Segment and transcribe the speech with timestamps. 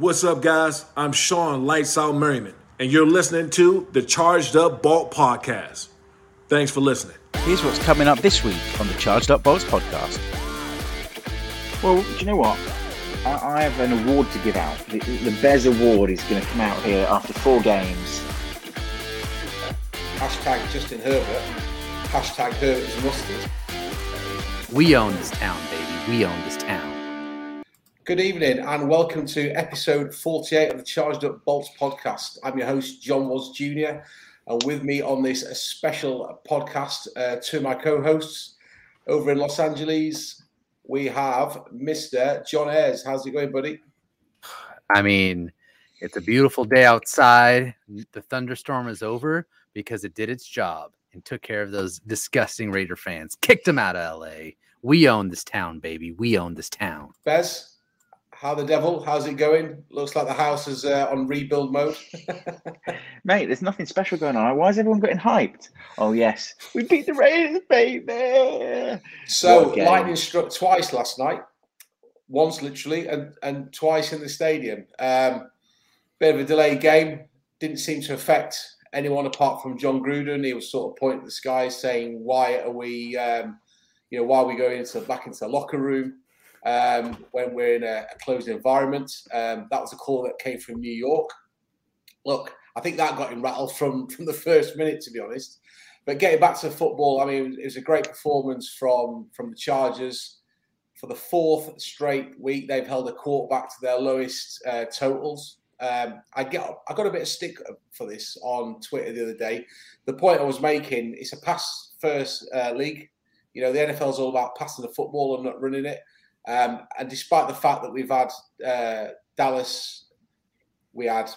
[0.00, 0.86] What's up, guys?
[0.96, 5.88] I'm Shawne Lights Out Merriman, and you're listening to the Charged Up Bolt Podcast.
[6.48, 7.18] Thanks for listening.
[7.40, 10.18] Here's what's coming up this week on the Charged Up Bolts podcast.
[11.82, 12.58] Well, do you know what?
[13.26, 14.78] I, I have an award to give out.
[14.86, 18.22] The, the Bez Award is going to come out here after four games.
[20.16, 21.42] Hashtag Justin Herbert.
[22.04, 23.50] Hashtag Herbert is mustard.
[24.72, 26.16] We own this town, baby.
[26.16, 26.99] We own this town.
[28.06, 32.38] Good evening and welcome to episode 48 of the Charged Up Bolts podcast.
[32.42, 34.00] I'm your host, John Was Jr.
[34.46, 38.54] And with me on this special podcast, uh, of my co hosts
[39.06, 40.42] over in Los Angeles,
[40.88, 42.44] we have Mr.
[42.48, 43.04] John Ayres.
[43.04, 43.80] How's it going, buddy?
[44.88, 45.52] I mean,
[46.00, 47.74] it's a beautiful day outside.
[48.12, 52.72] The thunderstorm is over because it did its job and took care of those disgusting
[52.72, 54.52] Raider fans, kicked them out of LA.
[54.82, 56.12] We own this town, baby.
[56.12, 57.10] We own this town.
[57.24, 57.69] Bez,
[58.40, 59.04] how the devil?
[59.04, 59.84] How's it going?
[59.90, 61.94] Looks like the house is uh, on rebuild mode.
[63.24, 64.56] Mate, there's nothing special going on.
[64.56, 65.68] Why is everyone getting hyped?
[65.98, 66.54] Oh, yes.
[66.74, 68.98] We beat the Raiders, baby.
[69.26, 71.42] so, lightning struck twice last night.
[72.28, 74.86] Once literally, and, and twice in the stadium.
[74.98, 75.50] Um,
[76.18, 77.26] bit of a delayed game.
[77.58, 78.58] Didn't seem to affect
[78.94, 80.46] anyone apart from Jon Gruden.
[80.46, 83.58] He was sort of pointing at the sky, saying, "Why are we, um,
[84.08, 86.20] you know, why are we going into back into the locker room
[86.64, 90.58] um, when we're in a, a closed environment?" Um, that was a call that came
[90.58, 91.30] from New York.
[92.24, 95.60] Look, I think that got him rattled from from the first minute, to be honest.
[96.06, 99.56] But getting back to football, I mean, it was a great performance from from the
[99.56, 100.38] Chargers.
[100.94, 105.56] For the fourth straight week, they've held a quarterback to their lowest uh, totals.
[105.80, 107.56] Um, I get I got a bit of stick
[107.92, 109.66] for this on Twitter the other day.
[110.04, 113.08] The point I was making: it's a pass first uh, league.
[113.54, 116.00] You know, the NFL is all about passing the football and not running it.
[116.48, 118.30] Um, and despite the fact that we've had
[118.64, 120.06] uh, Dallas,
[120.92, 121.30] we had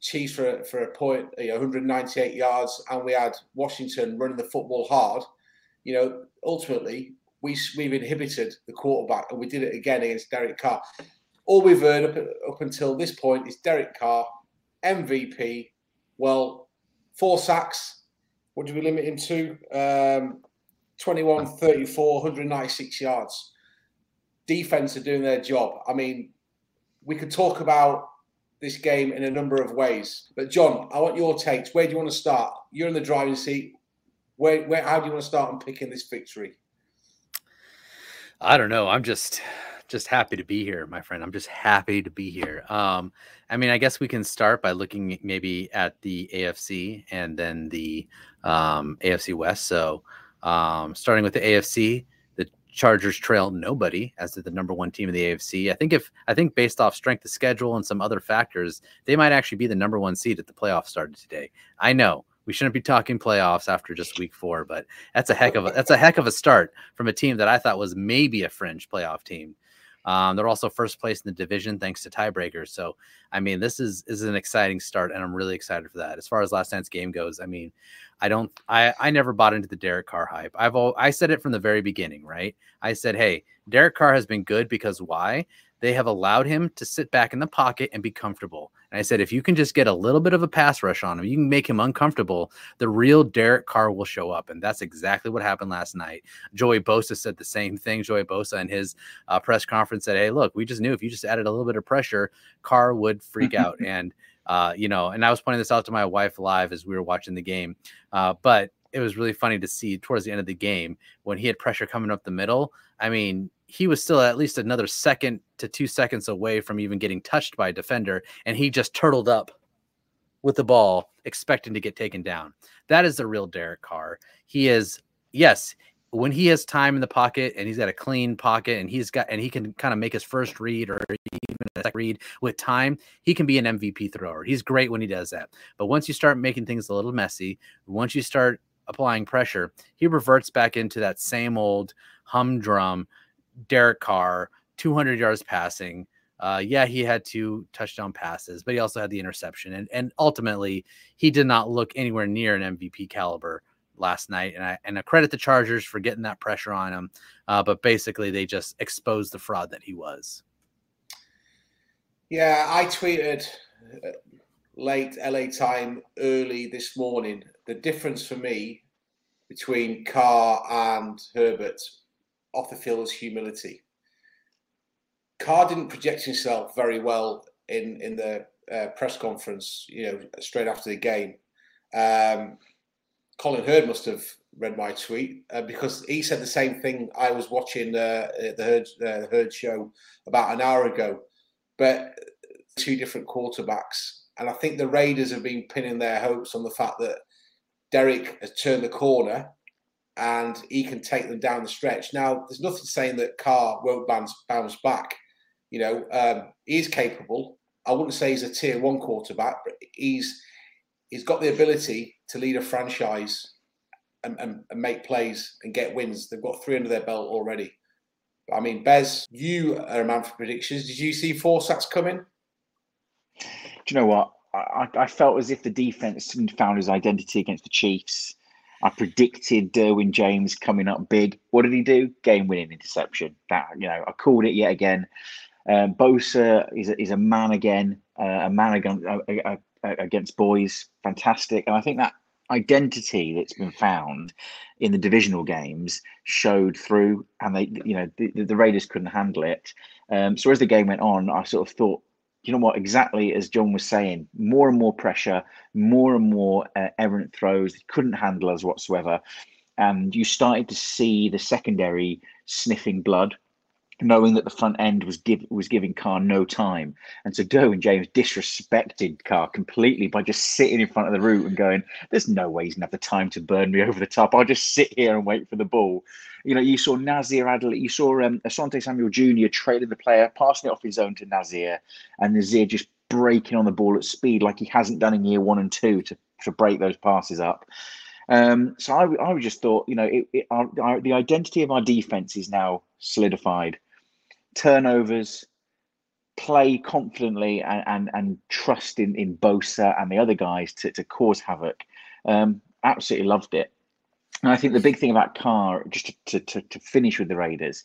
[0.00, 4.44] Chiefs for for a point, you know, 198 yards, and we had Washington running the
[4.44, 5.22] football hard.
[5.84, 10.58] You know, ultimately we we've inhibited the quarterback, and we did it again against Derek
[10.58, 10.82] Carr
[11.48, 12.16] all we've heard up,
[12.46, 14.26] up until this point is Derek Carr,
[14.84, 15.70] MVP.
[16.18, 16.68] Well,
[17.14, 18.02] four sacks.
[18.54, 19.56] What do we limit him to?
[19.72, 20.42] Um,
[20.98, 23.52] 21, 34, 196 yards.
[24.48, 25.82] Defense are doing their job.
[25.86, 26.30] I mean,
[27.04, 28.08] we could talk about
[28.60, 30.32] this game in a number of ways.
[30.34, 31.72] But John, I want your takes.
[31.72, 32.52] Where do you want to start?
[32.72, 33.74] You're in the driving seat.
[34.36, 36.54] Where, where, how do you want to start on picking this victory?
[38.40, 38.88] I don't know.
[38.88, 39.40] I'm just
[39.88, 41.22] just happy to be here, my friend.
[41.22, 42.64] I'm just happy to be here.
[42.68, 43.10] Um,
[43.48, 47.70] I mean, I guess we can start by looking maybe at the AFC and then
[47.70, 48.06] the
[48.44, 49.66] um, AFC West.
[49.66, 50.02] So,
[50.42, 52.04] um, starting with the AFC,
[52.78, 55.68] Chargers trail nobody as the number one team in the AFC.
[55.68, 59.16] I think if I think based off strength of schedule and some other factors, they
[59.16, 61.50] might actually be the number one seed at the playoffs started today.
[61.80, 65.56] I know we shouldn't be talking playoffs after just week four, but that's a heck
[65.56, 67.96] of a that's a heck of a start from a team that I thought was
[67.96, 69.56] maybe a fringe playoff team
[70.04, 72.68] um, they're also first place in the division thanks to tiebreakers.
[72.68, 72.96] So,
[73.32, 76.18] I mean, this is is an exciting start, and I'm really excited for that.
[76.18, 77.72] As far as last night's game goes, I mean,
[78.20, 80.54] I don't, I, I never bought into the Derek Carr hype.
[80.58, 82.56] I've, all, I said it from the very beginning, right?
[82.82, 85.46] I said, hey, Derek Carr has been good because why?
[85.80, 88.72] They have allowed him to sit back in the pocket and be comfortable.
[88.90, 91.04] And I said, if you can just get a little bit of a pass rush
[91.04, 94.48] on him, you can make him uncomfortable, the real Derek Carr will show up.
[94.50, 96.24] And that's exactly what happened last night.
[96.54, 98.02] Joey Bosa said the same thing.
[98.02, 98.94] Joey Bosa in his
[99.28, 101.66] uh, press conference said, hey, look, we just knew if you just added a little
[101.66, 102.30] bit of pressure,
[102.62, 103.78] Carr would freak out.
[103.84, 104.14] And,
[104.46, 106.96] uh, you know, and I was pointing this out to my wife live as we
[106.96, 107.76] were watching the game.
[108.12, 111.36] Uh, but it was really funny to see towards the end of the game when
[111.36, 112.72] he had pressure coming up the middle.
[112.98, 116.98] I mean, he was still at least another second to two seconds away from even
[116.98, 119.50] getting touched by a defender, and he just turtled up
[120.42, 122.54] with the ball, expecting to get taken down.
[122.88, 124.18] That is the real Derek Carr.
[124.46, 125.00] He is,
[125.32, 125.74] yes,
[126.10, 129.10] when he has time in the pocket and he's got a clean pocket and he's
[129.10, 132.18] got and he can kind of make his first read or even a second read
[132.40, 134.42] with time, he can be an MVP thrower.
[134.44, 135.50] He's great when he does that.
[135.76, 140.06] But once you start making things a little messy, once you start applying pressure, he
[140.06, 141.92] reverts back into that same old
[142.24, 143.06] humdrum
[143.66, 146.06] Derek Carr, 200 yards passing.
[146.40, 150.12] Uh, yeah, he had two touchdown passes, but he also had the interception, and and
[150.20, 150.84] ultimately
[151.16, 153.62] he did not look anywhere near an MVP caliber
[153.96, 154.54] last night.
[154.54, 157.10] And I and I credit the Chargers for getting that pressure on him,
[157.48, 160.44] uh, but basically they just exposed the fraud that he was.
[162.30, 163.48] Yeah, I tweeted
[164.04, 164.08] uh,
[164.76, 167.42] late LA time early this morning.
[167.66, 168.82] The difference for me
[169.48, 171.80] between Carr and Herbert
[172.54, 173.82] off the field is humility.
[175.38, 180.68] Carr didn't project himself very well in in the uh, press conference, you know, straight
[180.68, 181.34] after the game.
[181.94, 182.58] Um,
[183.38, 184.24] Colin Hurd must have
[184.58, 187.08] read my tweet uh, because he said the same thing.
[187.16, 189.92] I was watching uh, the Herd uh, Herd show
[190.26, 191.20] about an hour ago,
[191.78, 192.18] but
[192.76, 196.70] two different quarterbacks, and I think the Raiders have been pinning their hopes on the
[196.70, 197.18] fact that
[197.90, 199.48] Derek has turned the corner
[200.18, 202.12] and he can take them down the stretch.
[202.12, 205.14] Now, there's nothing saying that Carr won't bounce, bounce back.
[205.70, 207.58] You know, um, he's capable.
[207.86, 210.40] I wouldn't say he's a tier one quarterback, but he's
[211.10, 213.54] he's got the ability to lead a franchise
[214.24, 216.28] and, and, and make plays and get wins.
[216.28, 217.72] They've got three under their belt already.
[218.54, 220.86] I mean, Bez, you are a man for predictions.
[220.86, 222.24] Did you see four sacks coming?
[223.38, 223.46] Do
[223.88, 224.32] you know what?
[224.54, 228.34] I, I felt as if the defense found his identity against the Chiefs.
[228.82, 231.38] I predicted Derwin James coming up big.
[231.50, 232.10] What did he do?
[232.22, 233.34] Game winning interception.
[233.50, 235.06] That you know, I called it yet again.
[235.68, 239.94] Um, Bosa is a, is a man again, uh, a man against, uh, uh, uh,
[239.98, 240.86] against boys.
[241.02, 242.14] Fantastic, and I think that
[242.50, 244.32] identity that's been found
[244.80, 249.42] in the divisional games showed through, and they, you know, the, the Raiders couldn't handle
[249.42, 249.74] it.
[250.10, 252.02] Um, so as the game went on, I sort of thought,
[252.42, 255.42] you know what, exactly as John was saying, more and more pressure,
[255.74, 257.72] more and more uh, errant throws.
[257.72, 259.20] They couldn't handle us whatsoever,
[259.76, 263.36] and you started to see the secondary sniffing blood
[264.00, 266.94] knowing that the front end was give was giving Carr no time.
[267.24, 271.46] And so Derwin James disrespected Carr completely by just sitting in front of the route
[271.46, 274.06] and going, There's no way he's gonna have the time to burn me over the
[274.06, 274.34] top.
[274.34, 276.04] I'll just sit here and wait for the ball.
[276.44, 279.48] You know, you saw Nasir Adderley, you saw um, Asante Samuel Jr.
[279.48, 281.80] trailing the player, passing it off his own to Nasir,
[282.20, 285.40] and Nasir just breaking on the ball at speed like he hasn't done in year
[285.40, 287.64] one and two to, to break those passes up.
[288.28, 291.70] Um, so I, I just thought, you know, it, it, our, our, the identity of
[291.70, 293.78] our defense is now solidified
[294.58, 295.44] turnovers,
[296.36, 301.04] play confidently, and and, and trust in, in Bosa and the other guys to, to
[301.04, 301.80] cause havoc.
[302.26, 303.72] Um, absolutely loved it.
[304.42, 307.36] And I think the big thing about Carr, just to, to, to finish with the
[307.36, 307.82] Raiders,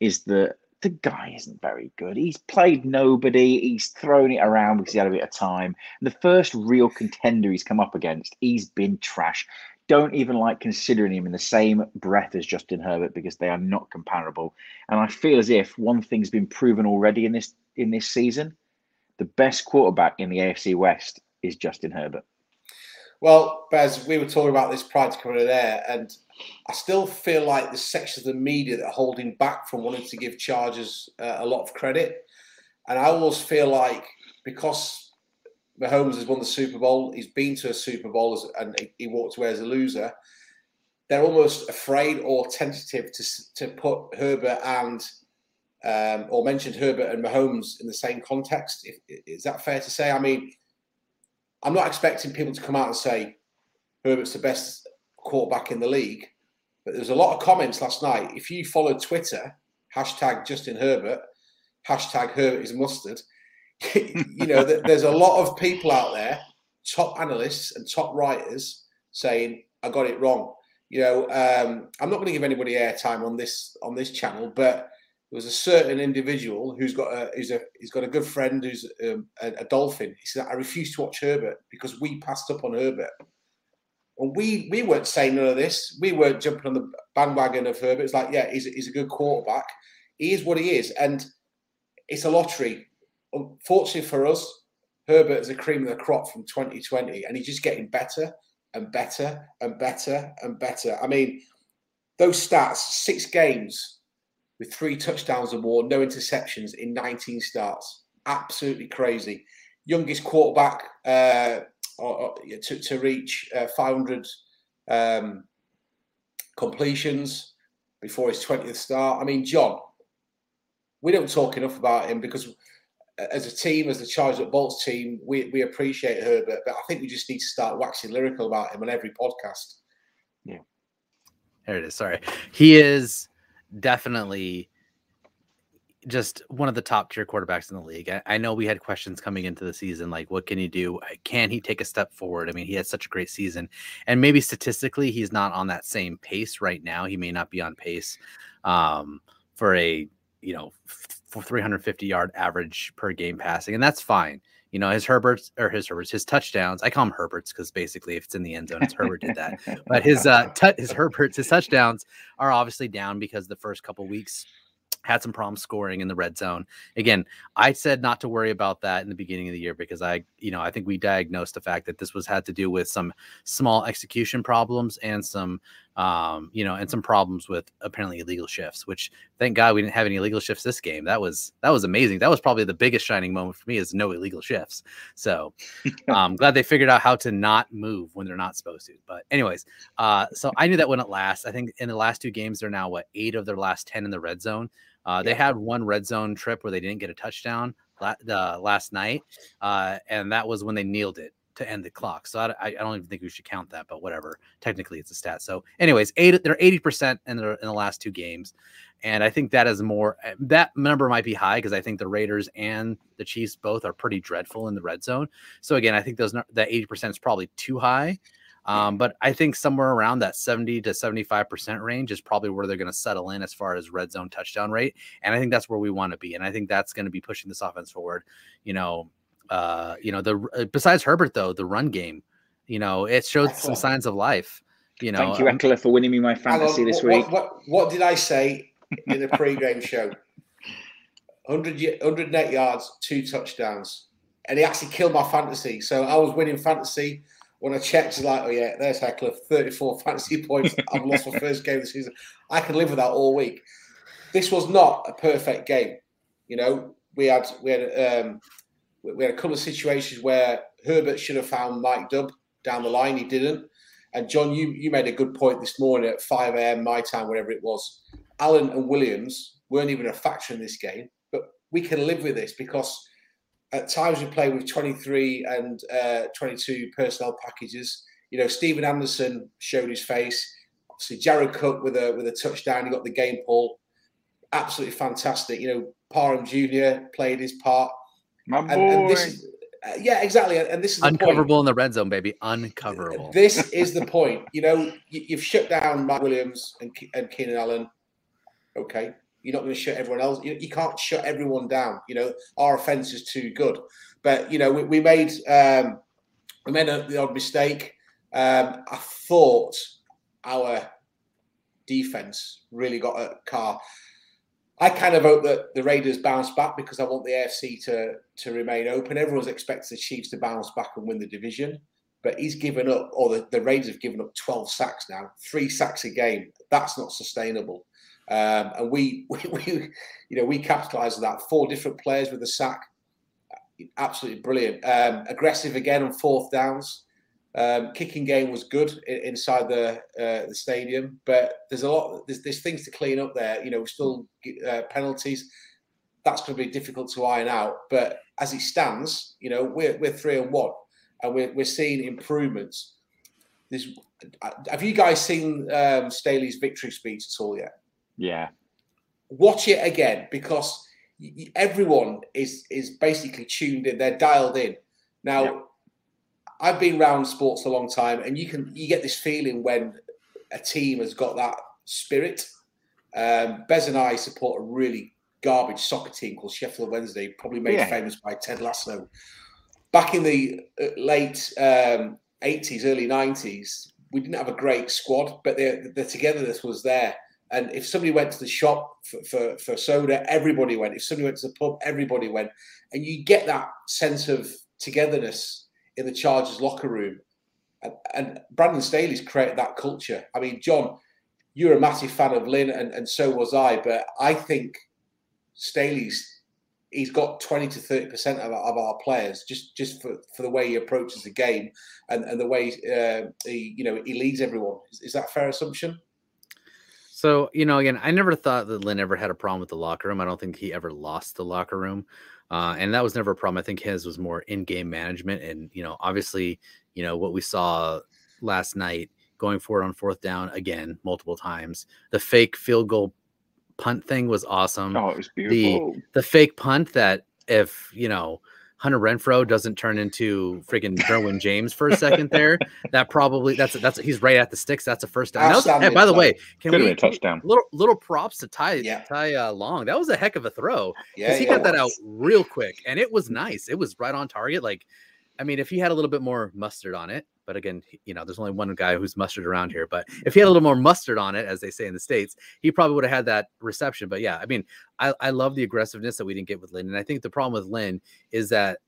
[0.00, 2.16] is that the guy isn't very good.
[2.16, 3.60] He's played nobody.
[3.60, 5.76] He's thrown it around because he had a bit of time.
[6.00, 9.46] The first real contender he's come up against, he's been trash
[9.90, 13.58] don't even like considering him in the same breath as Justin Herbert because they are
[13.58, 14.54] not comparable.
[14.88, 18.56] And I feel as if one thing's been proven already in this in this season:
[19.18, 22.24] the best quarterback in the AFC West is Justin Herbert.
[23.20, 26.08] Well, Bez, we were talking about this prior to coming in there, and
[26.68, 30.06] I still feel like the section of the media that are holding back from wanting
[30.06, 32.26] to give Chargers uh, a lot of credit.
[32.88, 34.06] And I always feel like
[34.44, 34.99] because
[35.80, 37.12] Mahomes has won the Super Bowl.
[37.12, 40.12] He's been to a Super Bowl and he walked away as a loser.
[41.08, 43.24] They're almost afraid or tentative to
[43.56, 45.04] to put Herbert and
[45.82, 48.86] um, or mentioned Herbert and Mahomes in the same context.
[48.86, 48.96] If,
[49.26, 50.10] is that fair to say?
[50.10, 50.52] I mean,
[51.62, 53.36] I'm not expecting people to come out and say
[54.04, 54.86] Herbert's the best
[55.16, 56.26] quarterback in the league,
[56.84, 58.36] but there's a lot of comments last night.
[58.36, 59.56] If you follow Twitter,
[59.96, 61.20] hashtag Justin Herbert,
[61.88, 63.20] hashtag Herbert is mustard
[63.94, 66.40] you know, there's a lot of people out there,
[66.86, 70.54] top analysts and top writers, saying I got it wrong.
[70.90, 74.52] You know, um, I'm not going to give anybody airtime on this on this channel,
[74.54, 74.90] but
[75.30, 78.62] there was a certain individual who's got a who's a he's got a good friend
[78.62, 80.10] who's um, a, a, dolphin.
[80.10, 83.10] He said, "I refuse to watch Herbert because we passed up on Herbert."
[84.18, 85.96] And we we weren't saying none of this.
[86.00, 88.02] We weren't jumping on the bandwagon of Herbert.
[88.02, 89.64] It's like, yeah, he's, he's a good quarterback.
[90.18, 91.24] He is what he is, and
[92.08, 92.88] it's a lottery
[93.32, 94.62] unfortunately for us,
[95.08, 98.32] Herbert is a cream of the crop from 2020, and he's just getting better
[98.74, 100.98] and better and better and better.
[101.02, 101.42] I mean,
[102.18, 104.00] those stats: six games
[104.60, 108.04] with three touchdowns or more, no interceptions in 19 starts.
[108.26, 109.44] Absolutely crazy.
[109.86, 111.60] Youngest quarterback uh,
[111.98, 114.26] to, to reach uh, 500
[114.90, 115.44] um,
[116.56, 117.54] completions
[118.02, 119.20] before his 20th start.
[119.20, 119.78] I mean, John,
[121.00, 122.54] we don't talk enough about him because
[123.18, 126.80] as a team, as the Charged Up Bolts team, we, we appreciate Herbert, but I
[126.88, 129.74] think we just need to start waxing lyrical about him on every podcast.
[130.44, 130.58] Yeah.
[131.66, 131.94] There it is.
[131.94, 132.20] Sorry.
[132.52, 133.28] He is
[133.78, 134.70] definitely
[136.06, 138.08] just one of the top tier quarterbacks in the league.
[138.08, 140.98] I, I, know we had questions coming into the season like, what can he do?
[141.24, 142.48] Can he take a step forward?
[142.48, 143.68] I mean, he had such a great season.
[144.06, 147.04] And maybe statistically, he's not on that same pace right now.
[147.04, 148.16] He may not be on pace
[148.64, 149.20] um,
[149.56, 150.08] for a,
[150.40, 150.72] you know,
[151.30, 154.40] 350 yard average per game passing, and that's fine.
[154.72, 156.82] You know, his Herberts or his Herberts, his touchdowns.
[156.82, 159.34] I call him Herberts because basically, if it's in the end zone, it's Herbert did
[159.34, 159.58] that.
[159.86, 162.06] But his uh, his Herberts, his touchdowns
[162.38, 164.46] are obviously down because the first couple weeks
[165.02, 166.66] had some problems scoring in the red zone.
[166.96, 167.24] Again,
[167.56, 170.24] I said not to worry about that in the beginning of the year because I,
[170.38, 172.88] you know, I think we diagnosed the fact that this was had to do with
[172.88, 173.12] some
[173.44, 175.60] small execution problems and some,
[176.00, 178.86] um, you know, and some problems with apparently illegal shifts.
[178.86, 181.04] Which thank God we didn't have any illegal shifts this game.
[181.04, 182.20] That was that was amazing.
[182.20, 184.82] That was probably the biggest shining moment for me is no illegal shifts.
[185.14, 185.52] So
[186.08, 188.94] I'm um, glad they figured out how to not move when they're not supposed to.
[189.06, 189.66] But anyways,
[189.98, 191.46] uh, so I knew that wouldn't last.
[191.46, 194.06] I think in the last two games they're now what eight of their last ten
[194.06, 194.70] in the red zone.
[195.04, 198.58] Uh, they had one red zone trip where they didn't get a touchdown la- uh,
[198.58, 199.22] last night,
[199.60, 202.26] uh, and that was when they kneeled it to end the clock.
[202.26, 204.38] So I, I, don't even think we should count that, but whatever.
[204.60, 205.42] Technically, it's a stat.
[205.42, 208.54] So, anyways, eight they're eighty percent in the in the last two games,
[209.02, 211.98] and I think that is more eh, that number might be high because I think
[211.98, 215.28] the Raiders and the Chiefs both are pretty dreadful in the red zone.
[215.60, 218.18] So again, I think those that eighty percent is probably too high.
[218.66, 222.76] Um, but I think somewhere around that 70 to 75% range is probably where they're
[222.76, 224.96] going to settle in as far as red zone touchdown rate.
[225.22, 226.34] And I think that's where we want to be.
[226.34, 228.22] And I think that's going to be pushing this offense forward.
[228.62, 229.10] You know,
[229.50, 232.22] uh, you know, the uh, besides Herbert, though, the run game,
[232.66, 234.62] you know, it showed some signs of life.
[235.00, 237.30] You know, thank you, Ekeler, for winning me my fantasy this what, week.
[237.30, 238.72] What, what, what, did I say
[239.06, 240.10] in the pre-game show?
[241.46, 244.06] 100, 100 net yards, two touchdowns.
[244.48, 245.80] And he actually killed my fantasy.
[245.80, 247.22] So I was winning fantasy
[247.60, 250.74] when I checked, it's like, oh yeah, there's Ekeler, 34 fantasy points.
[250.92, 252.12] I've lost my first game of the season.
[252.50, 253.62] I can live with that all week.
[254.32, 255.96] This was not a perfect game.
[256.48, 258.40] You know, we had we had um,
[259.02, 262.30] we had a couple of situations where Herbert should have found Mike Dubb
[262.64, 263.16] down the line.
[263.16, 263.66] He didn't.
[264.12, 266.84] And John, you you made a good point this morning at 5 a.m.
[266.84, 268.02] my time, whatever it was.
[268.40, 272.34] Allen and Williams weren't even a factor in this game, but we can live with
[272.34, 272.98] this because
[273.72, 278.02] at times we play with 23 and uh, 22 personnel packages.
[278.30, 280.44] You know, Stephen Anderson showed his face.
[280.90, 283.78] Obviously, Jared Cook with a with a touchdown, he got the game ball.
[284.52, 285.60] Absolutely fantastic.
[285.60, 287.06] You know, Parham Jr.
[287.14, 287.92] played his part.
[288.50, 288.74] My and, boy.
[288.74, 289.46] And this is,
[289.86, 290.58] uh, yeah, exactly.
[290.58, 292.34] And this is uncoverable in the red zone, baby.
[292.42, 293.32] Uncoverable.
[293.32, 294.44] This is the point.
[294.52, 297.88] You know, you, have shut down Mike Williams and, and Keenan Allen.
[298.76, 300.44] Okay, you're not going to shut everyone else.
[300.44, 302.00] You, you, can't shut everyone down.
[302.08, 303.78] You know, our offense is too good.
[304.22, 306.00] But you know, we, we made um,
[306.66, 307.94] we made a, the odd mistake.
[308.32, 309.76] Um, I thought
[310.44, 310.90] our
[311.86, 313.80] defense really got a car.
[314.80, 318.14] I kind of hope that the Raiders bounce back because I want the AFC to
[318.38, 319.18] to remain open.
[319.18, 321.78] Everyone's expecting the Chiefs to bounce back and win the division,
[322.22, 325.68] but he's given up, or the, the Raiders have given up 12 sacks now, three
[325.68, 326.50] sacks a game.
[326.70, 327.84] That's not sustainable.
[328.30, 329.90] Um, and we, we, we,
[330.30, 331.42] you know, we capitalised on that.
[331.50, 332.82] Four different players with a sack,
[333.98, 334.84] absolutely brilliant.
[334.84, 337.04] Um, aggressive again on fourth downs.
[337.56, 342.26] Um, kicking game was good inside the uh, the stadium, but there's a lot.
[342.26, 343.64] There's, there's things to clean up there.
[343.64, 344.26] You know, still
[344.68, 345.50] uh, penalties.
[346.24, 347.74] That's going to be difficult to iron out.
[347.88, 350.72] But as it stands, you know, we're we're three and one,
[351.22, 352.94] and we're we're seeing improvements.
[353.68, 353.88] There's,
[354.68, 357.80] have you guys seen um, Staley's victory speech at all yet?
[358.16, 358.48] Yeah.
[359.28, 360.86] Watch it again because
[361.54, 363.98] everyone is is basically tuned in.
[363.98, 364.76] They're dialed in.
[365.22, 365.64] Now, yep.
[366.60, 369.94] I've been around sports a long time, and you can you get this feeling when
[370.52, 372.48] a team has got that spirit.
[373.14, 377.74] Um, Bez and I support a really garbage soccer team called Sheffield Wednesday, probably made
[377.74, 377.86] yeah.
[377.86, 379.08] famous by Ted Lasso.
[379.92, 385.40] Back in the uh, late um, 80s, early 90s, we didn't have a great squad,
[385.42, 387.14] but the, the togetherness was there.
[387.50, 390.94] And if somebody went to the shop for, for, for, soda, everybody went.
[390.94, 392.50] If somebody went to the pub, everybody went.
[392.92, 394.48] And you get that sense of
[394.78, 395.66] togetherness
[396.00, 397.20] in the Chargers locker room.
[397.82, 400.24] And, and Brandon Staley's created that culture.
[400.34, 400.98] I mean, John,
[401.54, 403.76] you're a massive fan of Lynn, and, and so was I.
[403.76, 404.76] But I think
[405.54, 406.26] Staley's
[406.90, 410.50] he's got 20 to 30 percent of, of our players just just for, for the
[410.50, 411.70] way he approaches the game
[412.08, 414.78] and, and the way uh, he you know he leads everyone.
[414.90, 416.00] Is, is that fair assumption?
[417.20, 419.76] So, you know, again, I never thought that Lynn ever had a problem with the
[419.76, 420.22] locker room.
[420.22, 422.06] I don't think he ever lost the locker room.
[422.50, 423.58] Uh, and that was never a problem.
[423.58, 425.42] I think his was more in game management.
[425.42, 426.58] And, you know, obviously,
[426.94, 428.00] you know, what we saw
[428.40, 431.86] last night going forward on fourth down again, multiple times.
[432.10, 433.14] The fake field goal
[433.76, 434.96] punt thing was awesome.
[434.96, 435.92] Oh, it was beautiful.
[435.92, 438.40] The, the fake punt that if, you know,
[438.80, 442.58] Hunter Renfrow doesn't turn into freaking Derwin James for a second there,
[442.92, 444.86] that probably that's that's he's right at the sticks.
[444.86, 445.52] That's a first down.
[445.52, 447.42] Was, hey, by the way, can Could we a touchdown?
[447.44, 449.02] Little little props to Ty yeah.
[449.02, 449.84] Ty uh, Long.
[449.84, 452.42] That was a heck of a throw because yeah, he yeah, got that out real
[452.42, 453.68] quick and it was nice.
[453.68, 454.62] It was right on target.
[454.62, 454.86] Like,
[455.38, 458.14] I mean, if he had a little bit more mustard on it, But again, you
[458.14, 459.88] know, there's only one guy who's mustard around here.
[459.88, 461.98] But if he had a little more mustard on it, as they say in the
[461.98, 464.08] states, he probably would have had that reception.
[464.08, 464.62] But yeah, I mean,
[465.00, 467.28] I, I love the aggressiveness that we didn't get with Lynn, and I think the
[467.28, 468.78] problem with Lynn is that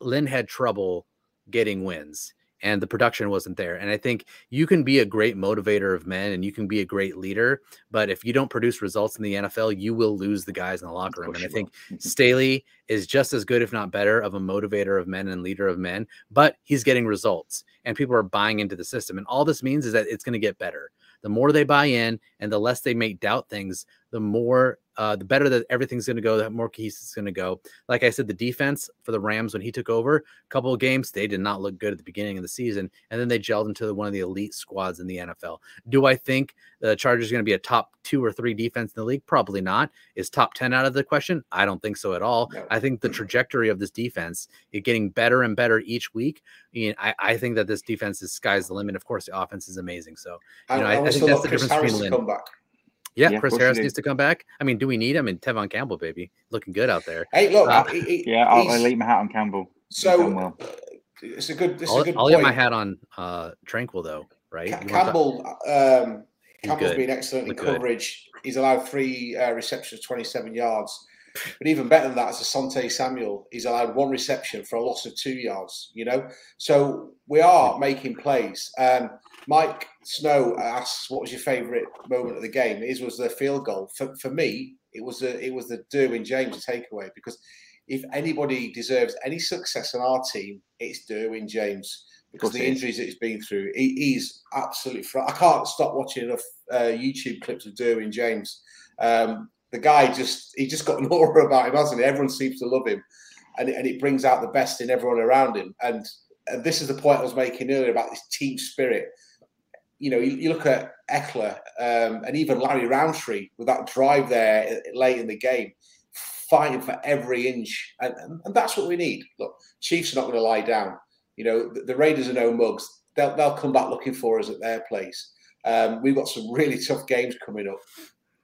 [0.00, 1.06] Lynn had trouble
[1.48, 3.76] getting wins and the production wasn't there.
[3.76, 6.80] And I think you can be a great motivator of men and you can be
[6.80, 10.44] a great leader, but if you don't produce results in the NFL, you will lose
[10.44, 11.34] the guys in the locker room.
[11.34, 11.96] And I think mm-hmm.
[11.98, 15.68] Staley is just as good, if not better, of a motivator of men and leader
[15.68, 19.18] of men, but he's getting results and people are buying into the system.
[19.18, 20.90] And all this means is that it's going to get better.
[21.22, 25.16] The more they buy in and the less they make doubt things, the more uh,
[25.16, 27.60] the better that everything's going to go, the more keys it's going to go.
[27.88, 30.80] Like I said, the defense for the Rams when he took over, a couple of
[30.80, 33.38] games, they did not look good at the beginning of the season, and then they
[33.38, 35.58] gelled into one of the elite squads in the NFL.
[35.88, 38.92] Do I think the Chargers are going to be a top two or three defense
[38.92, 39.24] in the league?
[39.26, 39.90] Probably not.
[40.14, 41.44] Is top 10 out of the question?
[41.52, 42.50] I don't think so at all.
[42.52, 42.66] No.
[42.70, 46.42] I think the trajectory of this defense is getting better and better each week.
[46.74, 48.96] I, mean, I, I, think that this defense is sky's the limit.
[48.96, 50.16] Of course, the offense is amazing.
[50.16, 50.38] So,
[50.70, 52.26] you know, I, I, I think that's the difference between Lynn.
[53.14, 54.46] Yeah, yeah Chris Harris needs to come back.
[54.60, 55.28] I mean, do we need him?
[55.28, 57.26] And Tevaughn Campbell, baby, looking good out there.
[57.32, 59.70] Hey, look, uh, he, yeah, I'll, I'll leave my hat on Campbell.
[59.90, 60.58] So well.
[61.20, 61.82] it's a good.
[61.88, 64.70] I'll, a good I'll get my hat on uh, Tranquill though, right?
[64.70, 66.24] Ca- Campbell, um,
[66.64, 66.96] Campbell's good.
[66.96, 68.28] been excellent in coverage.
[68.32, 68.40] Good.
[68.44, 71.06] He's allowed three uh, receptions, twenty-seven yards.
[71.58, 75.06] But even better than that, as Asante Samuel, he's allowed one reception for a loss
[75.06, 75.90] of two yards.
[75.94, 76.28] You know,
[76.58, 78.70] so we are making plays.
[78.78, 79.10] Um,
[79.46, 83.64] Mike Snow asks, "What was your favourite moment of the game?" His was the field
[83.64, 83.90] goal.
[83.96, 87.38] For, for me, it was the it was the Derwin James takeaway because
[87.88, 93.04] if anybody deserves any success on our team, it's Derwin James because the injuries that
[93.04, 93.70] he's been through.
[93.74, 95.02] He, he's absolutely.
[95.02, 98.62] Fr- I can't stop watching enough uh, YouTube clips of Derwin James.
[98.98, 102.04] Um, the guy just he just got an aura about him, hasn't he?
[102.04, 103.02] Everyone seems to love him,
[103.58, 105.74] and and it brings out the best in everyone around him.
[105.82, 106.06] And
[106.48, 109.08] and this is the point I was making earlier about this team spirit
[110.02, 114.28] you know, you, you look at Ekeler um, and even Larry Rountree with that drive
[114.28, 115.72] there late in the game,
[116.50, 119.24] fighting for every inch, and, and, and that's what we need.
[119.38, 120.96] Look, Chiefs are not going to lie down.
[121.36, 122.84] You know, the, the, Raiders are no mugs.
[123.14, 125.34] They'll, they'll come back looking for us at their place.
[125.64, 127.78] Um, we've got some really tough games coming up.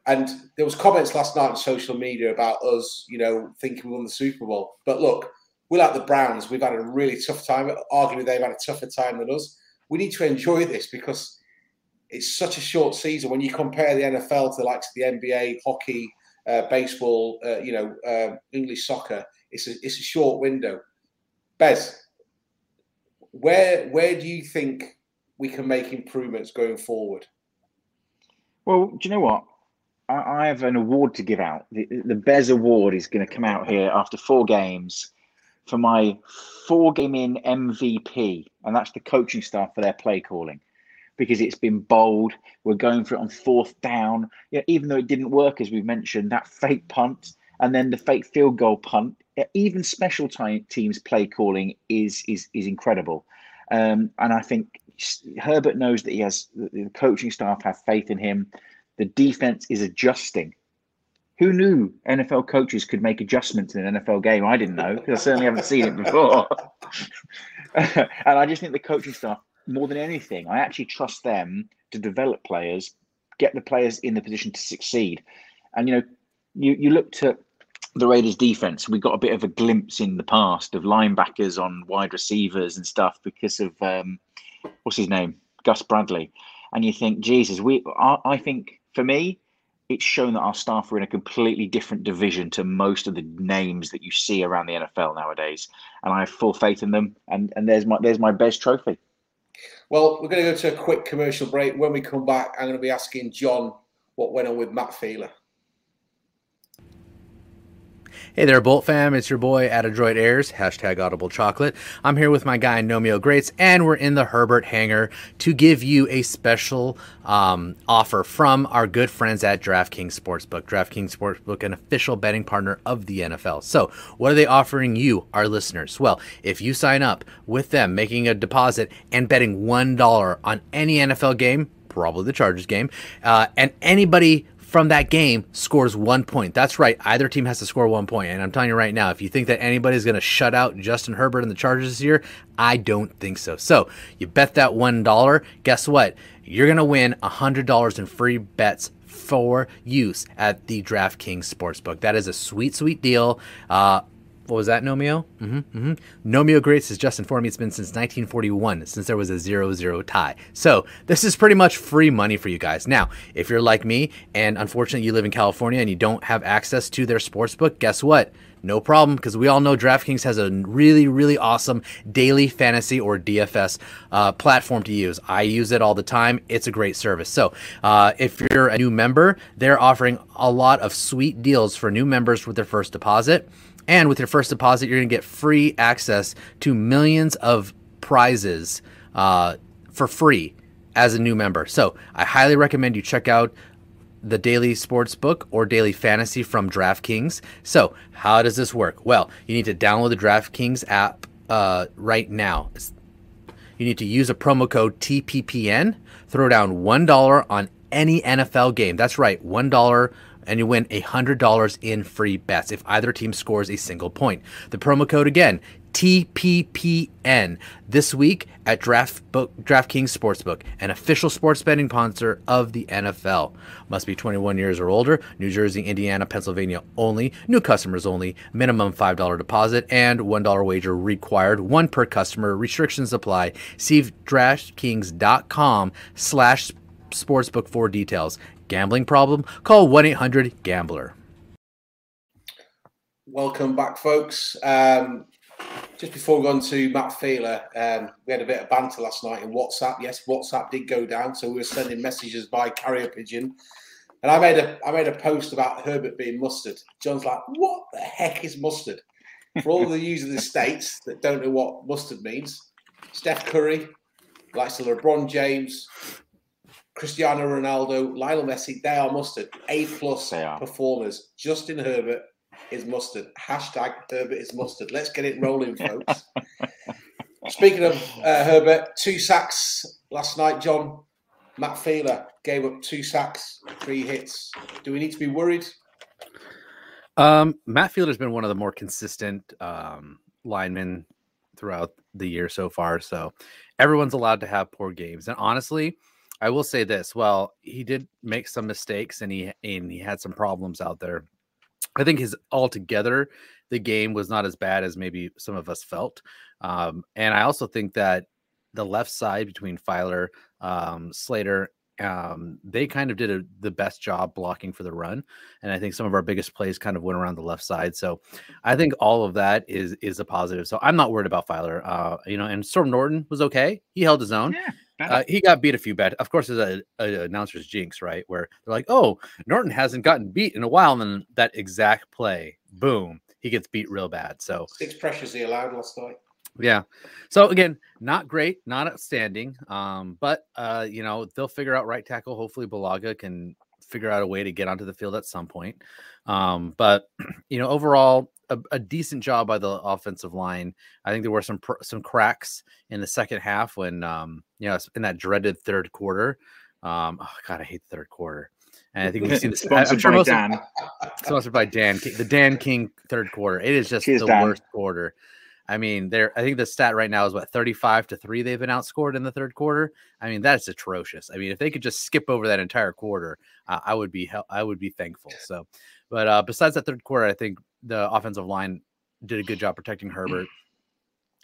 [0.06, 3.96] And there was comments last night on social media about us, you know, thinking we
[3.96, 4.76] won the Super Bowl.
[4.87, 5.28] But look,
[5.70, 6.50] we're like the Browns.
[6.50, 7.68] We've had a really tough time.
[7.92, 9.59] Arguably, they've had a tougher time than us.
[9.88, 11.38] We need to enjoy this because
[12.11, 15.03] it's such a short season when you compare the NFL to the likes of the
[15.03, 16.12] NBA, hockey,
[16.47, 19.25] uh, baseball, uh, you know, uh, English soccer.
[19.51, 20.81] It's a it's a short window.
[21.59, 22.07] Bez,
[23.33, 24.97] where where do you think
[25.37, 27.27] we can make improvements going forward?
[28.64, 29.44] Well, do you know what?
[30.09, 31.66] I, I have an award to give out.
[31.73, 35.12] The, the Bez Award is going to come out here after four games
[35.66, 36.18] for my
[36.66, 40.61] four game in MVP, and that's the coaching staff for their play calling
[41.18, 42.33] because it's been bold.
[42.64, 44.31] We're going for it on fourth down.
[44.50, 47.98] Yeah, even though it didn't work, as we've mentioned, that fake punt and then the
[47.98, 49.16] fake field goal punt.
[49.54, 53.24] Even special teams play calling is is is incredible,
[53.70, 54.81] um, and I think
[55.40, 58.50] Herbert knows that he has the coaching staff have faith in him.
[58.96, 60.54] The defense is adjusting.
[61.38, 64.44] Who knew NFL coaches could make adjustments in an NFL game?
[64.44, 66.48] I didn't know because I certainly haven't seen it before.
[67.76, 71.98] and I just think the coaching staff more than anything, I actually trust them to
[71.98, 72.94] develop players,
[73.38, 75.22] get the players in the position to succeed.
[75.76, 76.02] And you know,
[76.54, 77.38] you you looked at
[77.94, 81.62] the Raiders defense, we got a bit of a glimpse in the past of linebackers
[81.62, 84.18] on wide receivers and stuff because of um,
[84.83, 86.33] what's his name, Gus Bradley.
[86.72, 89.38] And you think, Jesus, we I, I think for me,
[89.88, 93.22] it's shown that our staff are in a completely different division to most of the
[93.38, 95.68] names that you see around the NFL nowadays.
[96.02, 97.16] And I have full faith in them.
[97.28, 98.98] And and there's my there's my best trophy.
[99.90, 101.77] Well, we're going to go to a quick commercial break.
[101.77, 103.72] When we come back, I'm going to be asking John
[104.16, 105.31] what went on with Matt Feiler.
[108.38, 109.14] Hey there, Bolt fam.
[109.14, 111.74] It's your boy, Adroit Airs, hashtag Audible Chocolate.
[112.05, 115.83] I'm here with my guy, Nomeo Greats, and we're in the Herbert Hangar to give
[115.83, 120.62] you a special um, offer from our good friends at DraftKings Sportsbook.
[120.66, 123.64] DraftKings Sportsbook, an official betting partner of the NFL.
[123.64, 125.98] So, what are they offering you, our listeners?
[125.98, 130.98] Well, if you sign up with them, making a deposit and betting $1 on any
[130.98, 132.88] NFL game, probably the Chargers game,
[133.24, 136.52] uh, and anybody from that game scores one point.
[136.52, 136.98] That's right.
[137.00, 138.31] Either team has to score one point.
[138.31, 140.76] And I'm telling you right now, if you think that anybody's going to shut out
[140.76, 142.22] Justin Herbert and the Chargers this year,
[142.59, 143.57] I don't think so.
[143.57, 145.44] So you bet that $1.
[145.62, 146.16] Guess what?
[146.44, 152.00] You're going to win $100 in free bets for use at the DraftKings Sportsbook.
[152.00, 153.40] That is a sweet, sweet deal.
[153.70, 154.02] Uh,
[154.48, 155.26] What was that, Nomio?
[155.40, 155.92] Mm-hmm, mm-hmm.
[156.28, 159.72] Nomio Greats has just informed me it's been since 1941, since there was a 0
[159.74, 160.37] 0 tie.
[160.54, 162.88] So this is pretty much free money for you guys.
[162.88, 166.42] Now, if you're like me and unfortunately you live in California and you don't have
[166.44, 168.32] access to their sports book, guess what?
[168.62, 173.18] No problem, because we all know DraftKings has a really, really awesome daily fantasy or
[173.18, 173.78] DFS
[174.11, 175.20] uh, platform to use.
[175.28, 176.40] I use it all the time.
[176.48, 177.28] It's a great service.
[177.28, 177.52] So,
[177.84, 182.04] uh, if you're a new member, they're offering a lot of sweet deals for new
[182.04, 183.48] members with their first deposit.
[183.88, 188.83] And with your first deposit, you're going to get free access to millions of prizes
[189.14, 189.57] uh,
[189.90, 190.55] for free
[190.94, 191.66] as a new member.
[191.66, 193.53] So, I highly recommend you check out
[194.22, 197.40] the daily sports book or daily fantasy from DraftKings.
[197.62, 199.05] So, how does this work?
[199.07, 202.70] Well, you need to download the DraftKings app uh, right now.
[203.79, 205.96] You need to use a promo code TPPN,
[206.29, 208.96] throw down $1 on any NFL game.
[208.96, 210.12] That's right, $1
[210.48, 214.42] and you win $100 in free bets if either team scores a single point.
[214.70, 215.61] The promo code again,
[215.92, 217.58] TPPN
[217.88, 223.54] this week at Draft Book, DraftKings Sportsbook, an official sports betting sponsor of the NFL.
[223.88, 225.20] Must be 21 years or older.
[225.38, 227.32] New Jersey, Indiana, Pennsylvania only.
[227.48, 228.37] New customers only.
[228.52, 231.61] Minimum $5 deposit and $1 wager required.
[231.61, 232.56] One per customer.
[232.56, 233.52] Restrictions apply.
[233.76, 236.70] See DraftKings.com slash
[237.11, 238.38] sportsbook for details.
[238.68, 239.44] Gambling problem?
[239.64, 241.14] Call 1 800 Gambler.
[243.26, 244.57] Welcome back, folks.
[244.62, 245.26] Um,
[245.98, 249.02] just before we go on to Matt Feiler, um, we had a bit of banter
[249.02, 250.00] last night in WhatsApp.
[250.00, 253.54] Yes, WhatsApp did go down, so we were sending messages by carrier pigeon.
[254.22, 256.76] And I made a I made a post about Herbert being mustard.
[257.00, 259.00] John's like, "What the heck is mustard?"
[259.62, 262.72] For all the users of the states that don't know what mustard means,
[263.12, 263.88] Steph Curry
[264.54, 265.87] likes the LeBron James,
[266.98, 269.48] Cristiano Ronaldo, Lionel Messi, they are mustard.
[269.68, 271.30] A plus performers.
[271.37, 272.22] Justin Herbert
[272.72, 273.28] is mustard.
[273.38, 274.90] Hashtag Herbert is mustard.
[274.90, 276.24] Let's get it rolling, folks.
[277.48, 281.00] Speaking of uh, Herbert, two sacks last night, John.
[281.56, 284.52] Matt Feiler gave up two sacks, three hits.
[284.84, 285.66] Do we need to be worried?
[287.16, 291.04] Um, Matt Feiler has been one of the more consistent um, linemen
[291.56, 293.00] throughout the year so far.
[293.00, 293.32] So
[293.78, 295.26] everyone's allowed to have poor games.
[295.26, 295.96] And honestly,
[296.40, 300.20] I will say this: well, he did make some mistakes, and he and he had
[300.20, 301.24] some problems out there.
[301.96, 303.29] I think his altogether
[303.70, 306.22] the game was not as bad as maybe some of us felt,
[306.61, 308.27] um, and I also think that
[308.74, 310.29] the left side between Feiler,
[310.61, 311.70] um, Slater,
[312.01, 315.24] um, they kind of did a, the best job blocking for the run,
[315.62, 317.96] and I think some of our biggest plays kind of went around the left side.
[317.96, 318.20] So
[318.62, 320.68] I think all of that is is a positive.
[320.68, 321.83] So I'm not worried about Feiler.
[321.85, 324.53] Uh, you know, and Storm Norton was okay; he held his own.
[324.53, 324.70] Yeah.
[325.00, 326.14] Uh, he got beat a few bad.
[326.14, 328.24] Of course, there's a, a, announcer's jinx, right?
[328.26, 332.11] Where they're like, "Oh, Norton hasn't gotten beat in a while," and then that exact
[332.11, 334.42] play, boom, he gets beat real bad.
[334.42, 336.18] So six pressures he allowed last night.
[336.58, 336.82] Yeah.
[337.30, 339.56] So again, not great, not outstanding.
[339.68, 342.34] Um, but uh, you know, they'll figure out right tackle.
[342.37, 343.54] Hopefully, Bulaga can
[343.88, 345.83] figure out a way to get onto the field at some point.
[346.27, 347.09] Um, but
[347.48, 350.74] you know, overall, a, a, decent job by the offensive line.
[351.05, 354.79] I think there were some some cracks in the second half when um, you know
[354.94, 356.38] in that dreaded third quarter.
[356.83, 358.51] Um, oh God, I hate the third quarter.
[358.94, 360.55] And I think we've seen this sponsored sure by Dan.
[360.55, 363.61] Of, sponsored by Dan, the Dan King third quarter.
[363.61, 364.42] It is just Cheers, the Dan.
[364.42, 365.14] worst quarter.
[365.68, 366.33] I mean, there.
[366.37, 368.42] I think the stat right now is what thirty-five to three.
[368.42, 369.92] They've been outscored in the third quarter.
[370.20, 371.31] I mean, that's atrocious.
[371.33, 374.31] I mean, if they could just skip over that entire quarter, uh, I would be
[374.48, 375.33] I would be thankful.
[375.40, 375.66] So,
[376.09, 378.81] but uh, besides that third quarter, I think the offensive line
[379.26, 380.46] did a good job protecting Herbert.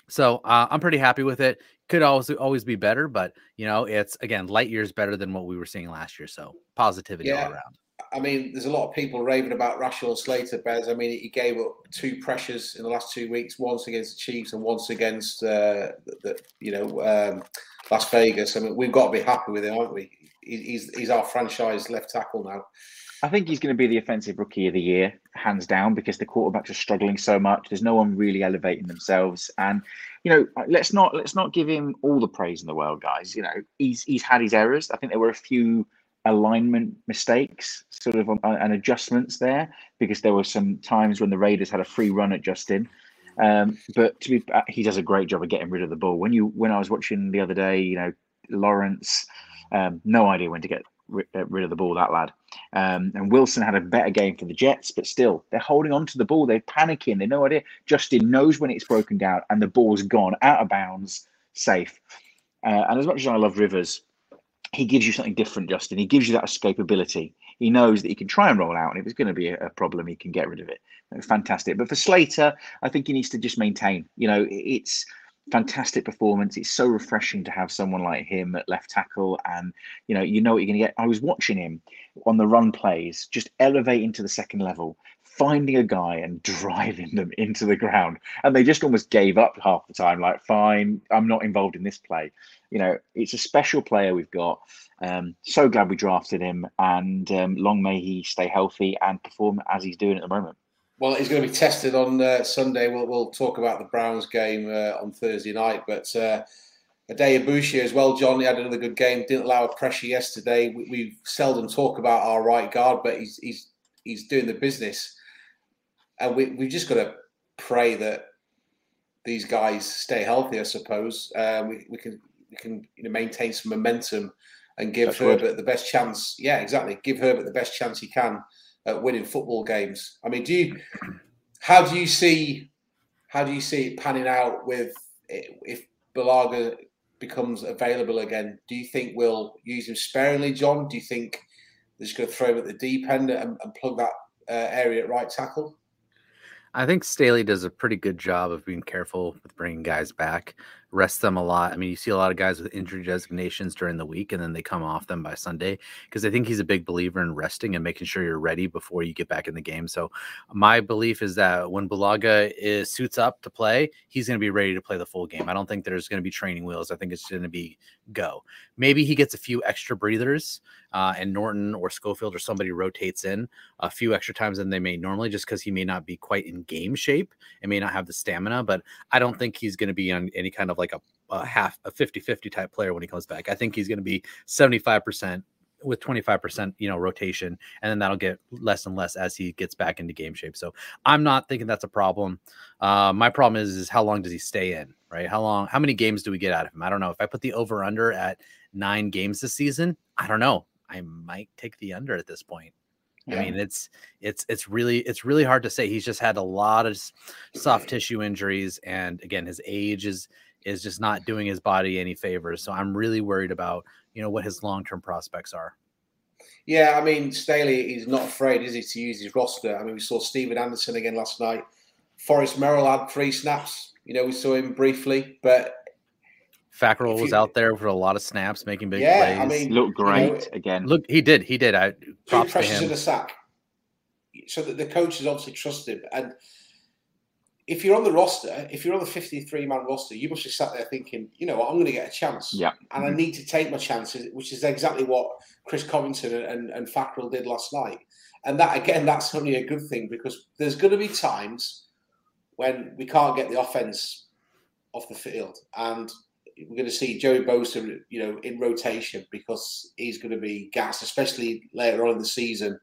[0.08, 1.60] So uh, I'm pretty happy with it.
[1.88, 5.46] Could always always be better, but you know, it's again light years better than what
[5.46, 6.28] we were seeing last year.
[6.28, 7.44] So positivity yeah.
[7.44, 7.78] all around.
[8.12, 10.88] I mean, there's a lot of people raving about Rashawn Slater, Bez.
[10.88, 14.20] I mean, he gave up two pressures in the last two weeks, once against the
[14.20, 17.42] Chiefs and once against uh, the, the you know um,
[17.90, 18.57] Las Vegas.
[18.57, 20.11] I mean, we've got to be happy with him, aren't we?
[20.42, 22.66] He's he's our franchise left tackle now.
[23.22, 26.18] I think he's going to be the offensive rookie of the year, hands down, because
[26.18, 27.68] the quarterbacks are struggling so much.
[27.70, 29.83] There's no one really elevating themselves, and
[30.24, 33.35] you know, let's not let's not give him all the praise in the world, guys.
[33.35, 34.90] You know, he's he's had his errors.
[34.90, 35.87] I think there were a few
[36.24, 41.38] alignment mistakes, sort of, uh, and adjustments there, because there were some times when the
[41.38, 42.88] Raiders had a free run at Justin.
[43.42, 45.96] Um, but to be, uh, he does a great job of getting rid of the
[45.96, 46.18] ball.
[46.18, 48.12] When you when I was watching the other day, you know,
[48.50, 49.26] Lawrence,
[49.72, 50.82] um, no idea when to get
[51.12, 52.32] uh, rid of the ball, that lad.
[52.72, 56.06] Um, and Wilson had a better game for the Jets, but still, they're holding on
[56.06, 56.46] to the ball.
[56.46, 57.18] They're panicking.
[57.18, 57.62] They no idea.
[57.87, 61.98] Justin knows when it's broken down and the ball's gone out of bounds, safe.
[62.64, 64.02] Uh, and as much as I love Rivers,
[64.74, 65.98] he gives you something different, Justin.
[65.98, 67.32] He gives you that escapability.
[67.58, 69.48] he knows that he can try and roll out, and if it's going to be
[69.48, 70.80] a, problem, he can get rid of it.
[71.22, 71.76] Fantastic.
[71.78, 74.08] But for Slater, I think he needs to just maintain.
[74.16, 75.06] You know, it's
[75.52, 76.56] fantastic performance.
[76.56, 79.72] It's so refreshing to have someone like him at left tackle, and
[80.08, 80.94] you know, you know what you're going to get.
[80.98, 81.80] I was watching him
[82.26, 84.96] on the run plays, just elevating to the second level,
[85.36, 89.56] finding a guy and driving them into the ground, and they just almost gave up
[89.62, 90.20] half the time.
[90.20, 92.32] Like, fine, I'm not involved in this play.
[92.70, 94.60] You know, it's a special player we've got.
[95.02, 99.60] Um, so glad we drafted him, and um, long may he stay healthy and perform
[99.72, 100.56] as he's doing at the moment.
[100.98, 102.88] Well, he's going to be tested on uh, Sunday.
[102.88, 105.82] We'll, we'll talk about the Browns game uh, on Thursday night.
[105.88, 106.44] But uh,
[107.10, 109.24] Adebomish as well, John, he had another good game.
[109.26, 110.72] Didn't allow a pressure yesterday.
[110.72, 113.70] We, we seldom talk about our right guard, but he's he's
[114.04, 115.16] he's doing the business,
[116.20, 117.14] and we we've just got to
[117.57, 118.27] pray that
[119.24, 120.61] these guys stay healthy.
[120.61, 124.33] I suppose um, we we can we can you know maintain some momentum
[124.79, 125.57] and give That's Herbert good.
[125.57, 126.37] the best chance.
[126.38, 126.98] Yeah, exactly.
[127.03, 128.42] Give Herbert the best chance he can
[128.87, 130.18] at winning football games.
[130.24, 130.77] I mean, do you?
[131.61, 132.70] How do you see?
[133.29, 134.92] How do you see it panning out with
[135.29, 136.77] if Bulaga
[137.18, 138.59] becomes available again?
[138.68, 140.88] Do you think we'll use him sparingly, John?
[140.88, 141.40] Do you think
[141.98, 144.12] they're just going to throw him at the deep end and, and plug that
[144.48, 145.79] uh, area at right tackle?
[146.74, 150.56] I think Staley does a pretty good job of being careful with bringing guys back
[150.94, 151.72] rest them a lot.
[151.72, 154.40] I mean, you see a lot of guys with injury designations during the week and
[154.40, 157.35] then they come off them by Sunday because I think he's a big believer in
[157.35, 159.88] resting and making sure you're ready before you get back in the game.
[159.88, 160.12] So
[160.52, 164.50] my belief is that when Bulaga is suits up to play, he's going to be
[164.50, 165.48] ready to play the full game.
[165.48, 166.92] I don't think there's going to be training wheels.
[166.92, 167.76] I think it's going to be
[168.12, 168.44] go.
[168.76, 170.61] Maybe he gets a few extra breathers
[170.92, 173.48] uh, and Norton or Schofield or somebody rotates in
[173.80, 176.46] a few extra times than they may normally just because he may not be quite
[176.46, 178.62] in game shape and may not have the stamina.
[178.62, 181.34] But I don't think he's going to be on any kind of like like a,
[181.34, 183.48] a half a 50-50 type player when he comes back.
[183.48, 185.42] I think he's going to be 75%
[185.82, 189.74] with 25% you know rotation and then that'll get less and less as he gets
[189.74, 190.56] back into game shape.
[190.56, 190.72] So
[191.04, 192.40] i'm not thinking that's a problem.
[192.80, 195.28] Uh, my problem is is how long does he stay in right?
[195.28, 196.82] How long how many games do we get out of him?
[196.82, 197.10] I don't know.
[197.10, 198.40] If i put the over under at
[198.72, 200.66] nine games this season i don't know.
[200.88, 202.72] I might take the under at this point.
[203.26, 203.40] Yeah.
[203.40, 203.88] I mean, it's
[204.20, 205.88] it's it's really it's really hard to say.
[205.88, 207.00] He's just had a lot of
[207.54, 210.28] soft tissue injuries, and again, his age is
[210.64, 212.62] is just not doing his body any favors.
[212.62, 215.77] So I'm really worried about, you know, what his long term prospects are.
[216.66, 219.79] Yeah, I mean, Staley is not afraid, is he, to use his roster?
[219.79, 221.64] I mean, we saw Stephen Anderson again last night.
[222.16, 223.92] Forrest Merrill had three snaps.
[224.05, 225.74] You know, we saw him briefly, but
[226.79, 229.38] Fackrell was out there for a lot of snaps, making big yeah, plays.
[229.38, 230.87] I mean, looked great you know, again.
[230.87, 231.42] Look, he did.
[231.42, 231.74] He did.
[231.74, 231.92] I
[232.27, 233.35] props two pressures in a sack,
[234.48, 236.03] so that the coaches obviously trust him.
[236.12, 236.33] And
[237.66, 240.53] if you're on the roster, if you're on the 53 man roster, you must have
[240.53, 242.53] sat there thinking, you know what, I'm going to get a chance.
[242.53, 242.72] Yeah.
[242.90, 243.16] And I mm-hmm.
[243.16, 245.31] need to take my chances, which is exactly what
[245.66, 248.00] Chris Covington and, and Fackrell did last night.
[248.44, 251.87] And that, again, that's only a good thing because there's going to be times
[252.57, 254.27] when we can't get the offense
[254.92, 255.57] off the field.
[255.74, 256.12] And
[256.68, 260.68] we're going to see Joey Bosa, you know, in rotation because he's going to be
[260.74, 262.79] gassed, especially later on in the season.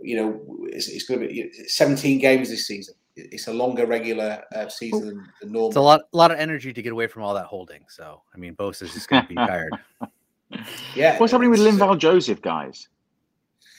[0.00, 4.42] You know, it's, it's going to be 17 games this season it's a longer regular
[4.54, 5.68] uh, season than, than normal.
[5.68, 7.84] It's a lot, a lot of energy to get away from all that holding.
[7.88, 9.72] So, I mean, Bose is just going to be tired.
[10.94, 11.18] Yeah.
[11.18, 12.88] What's happening with Linval Joseph, guys?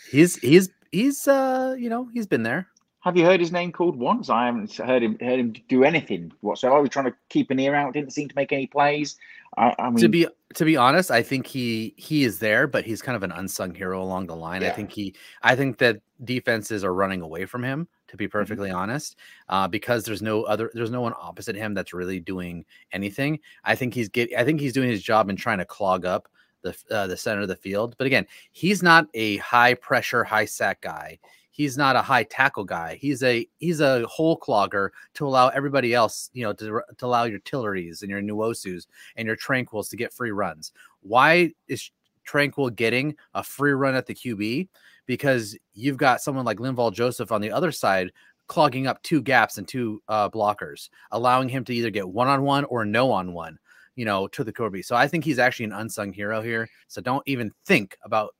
[0.09, 2.67] He's he's he's uh you know he's been there.
[3.01, 4.29] Have you heard his name called once?
[4.29, 6.77] I haven't heard him heard him do anything whatsoever.
[6.77, 7.93] I was trying to keep an ear out.
[7.93, 9.17] Didn't seem to make any plays.
[9.57, 12.85] I, I mean, to be to be honest, I think he he is there, but
[12.85, 14.61] he's kind of an unsung hero along the line.
[14.61, 14.69] Yeah.
[14.69, 18.31] I think he I think that defenses are running away from him to be mm-hmm.
[18.31, 18.77] perfectly mm-hmm.
[18.77, 19.17] honest,
[19.49, 23.39] uh, because there's no other, there's no one opposite him that's really doing anything.
[23.63, 26.27] I think he's get, I think he's doing his job in trying to clog up
[26.63, 27.95] the uh, the center of the field.
[27.97, 31.19] But again, he's not a high pressure, high sack guy.
[31.51, 32.95] He's not a high tackle guy.
[32.95, 37.25] He's a he's a hole clogger to allow everybody else, you know, to, to allow
[37.25, 40.71] your Tillerys and your Nwosus and your Tranquills to get free runs.
[41.01, 41.91] Why is
[42.27, 44.67] Tranquill getting a free run at the QB?
[45.05, 48.11] because you've got someone like Linval Joseph on the other side
[48.47, 52.43] clogging up two gaps and two uh, blockers, allowing him to either get one on
[52.43, 53.57] one or no on one,
[53.95, 54.81] you know, to the Corby.
[54.81, 56.69] So I think he's actually an unsung hero here.
[56.87, 58.35] So don't even think about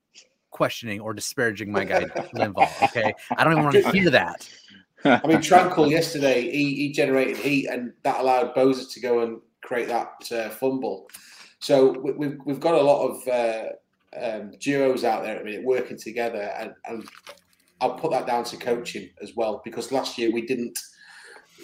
[0.52, 2.04] questioning or disparaging my guy
[2.36, 2.70] Linval.
[2.84, 4.48] Okay, I don't even want to hear that.
[5.06, 9.42] I mean, Tranquill yesterday he, he generated heat, and that allowed Bosa to go and
[9.62, 11.08] create that uh, fumble.
[11.64, 13.70] So we, we've we've got a lot of uh,
[14.22, 17.08] um, duos out there at the minute working together, and, and
[17.80, 20.78] I'll put that down to coaching as well because last year we didn't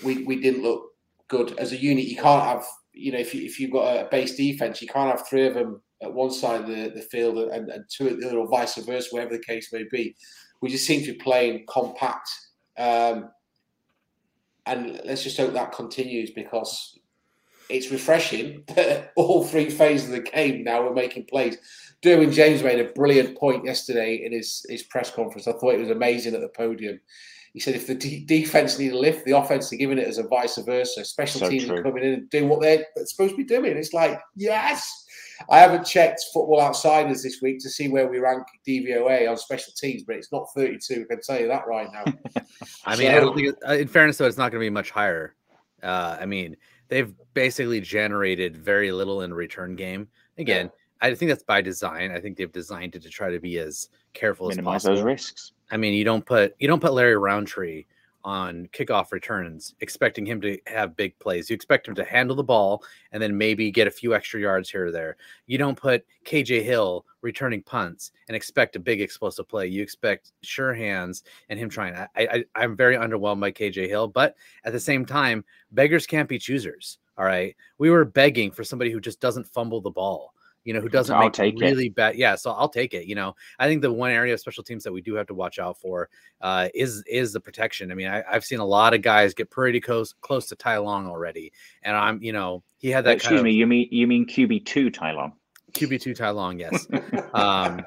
[0.01, 0.85] we, we didn't look
[1.27, 2.05] good as a unit.
[2.05, 5.11] You can't have you know if you if you've got a base defense, you can't
[5.11, 8.21] have three of them at one side of the, the field and, and two at
[8.21, 10.15] the other, or vice versa, whatever the case may be.
[10.61, 12.29] We just seem to be playing compact.
[12.77, 13.31] Um,
[14.65, 16.98] and let's just hope that continues because
[17.69, 21.57] it's refreshing that all three phases of the game now we're making plays.
[22.01, 25.47] Derwin James made a brilliant point yesterday in his, his press conference.
[25.47, 26.99] I thought it was amazing at the podium.
[27.53, 30.17] He said if the d- defense need a lift, the offense are giving it as
[30.17, 31.03] a vice versa.
[31.03, 33.75] Special So teams are coming in and doing what they're supposed to be doing.
[33.75, 35.05] It's like, yes.
[35.49, 39.73] I haven't checked Football Outsiders this week to see where we rank DVOA on special
[39.75, 41.05] teams, but it's not 32.
[41.09, 42.03] I can tell you that right now.
[42.85, 44.91] I mean, I don't think, uh, in fairness, though, it's not going to be much
[44.91, 45.35] higher.
[45.81, 46.57] Uh, I mean,
[46.89, 50.07] they've basically generated very little in return game.
[50.37, 50.69] Again,
[51.01, 52.11] I think that's by design.
[52.11, 54.95] I think they've designed it to try to be as careful as Minimize possible.
[54.95, 55.53] those risks.
[55.71, 57.85] I mean, you don't put you don't put Larry Rountree
[58.23, 61.49] on kickoff returns expecting him to have big plays.
[61.49, 64.69] You expect him to handle the ball and then maybe get a few extra yards
[64.69, 65.17] here or there.
[65.47, 69.67] You don't put KJ Hill returning punts and expect a big explosive play.
[69.67, 71.95] You expect sure hands and him trying.
[71.95, 76.29] I, I I'm very underwhelmed by KJ Hill, but at the same time, beggars can't
[76.29, 76.97] be choosers.
[77.17, 80.33] All right, we were begging for somebody who just doesn't fumble the ball.
[80.65, 81.61] You know, who doesn't I'll make take it.
[81.61, 82.15] really bad.
[82.15, 83.05] Yeah, so I'll take it.
[83.05, 85.33] You know, I think the one area of special teams that we do have to
[85.33, 86.09] watch out for
[86.41, 87.91] uh, is is the protection.
[87.91, 90.77] I mean, I, I've seen a lot of guys get pretty close close to Ty
[90.77, 91.51] Long already,
[91.83, 94.25] and I'm you know he had that Excuse kind of me, you mean you mean
[94.25, 95.33] QB two, Ty Long?
[95.73, 96.59] QB two Ty Long.
[96.59, 96.87] Yes,
[97.33, 97.81] um,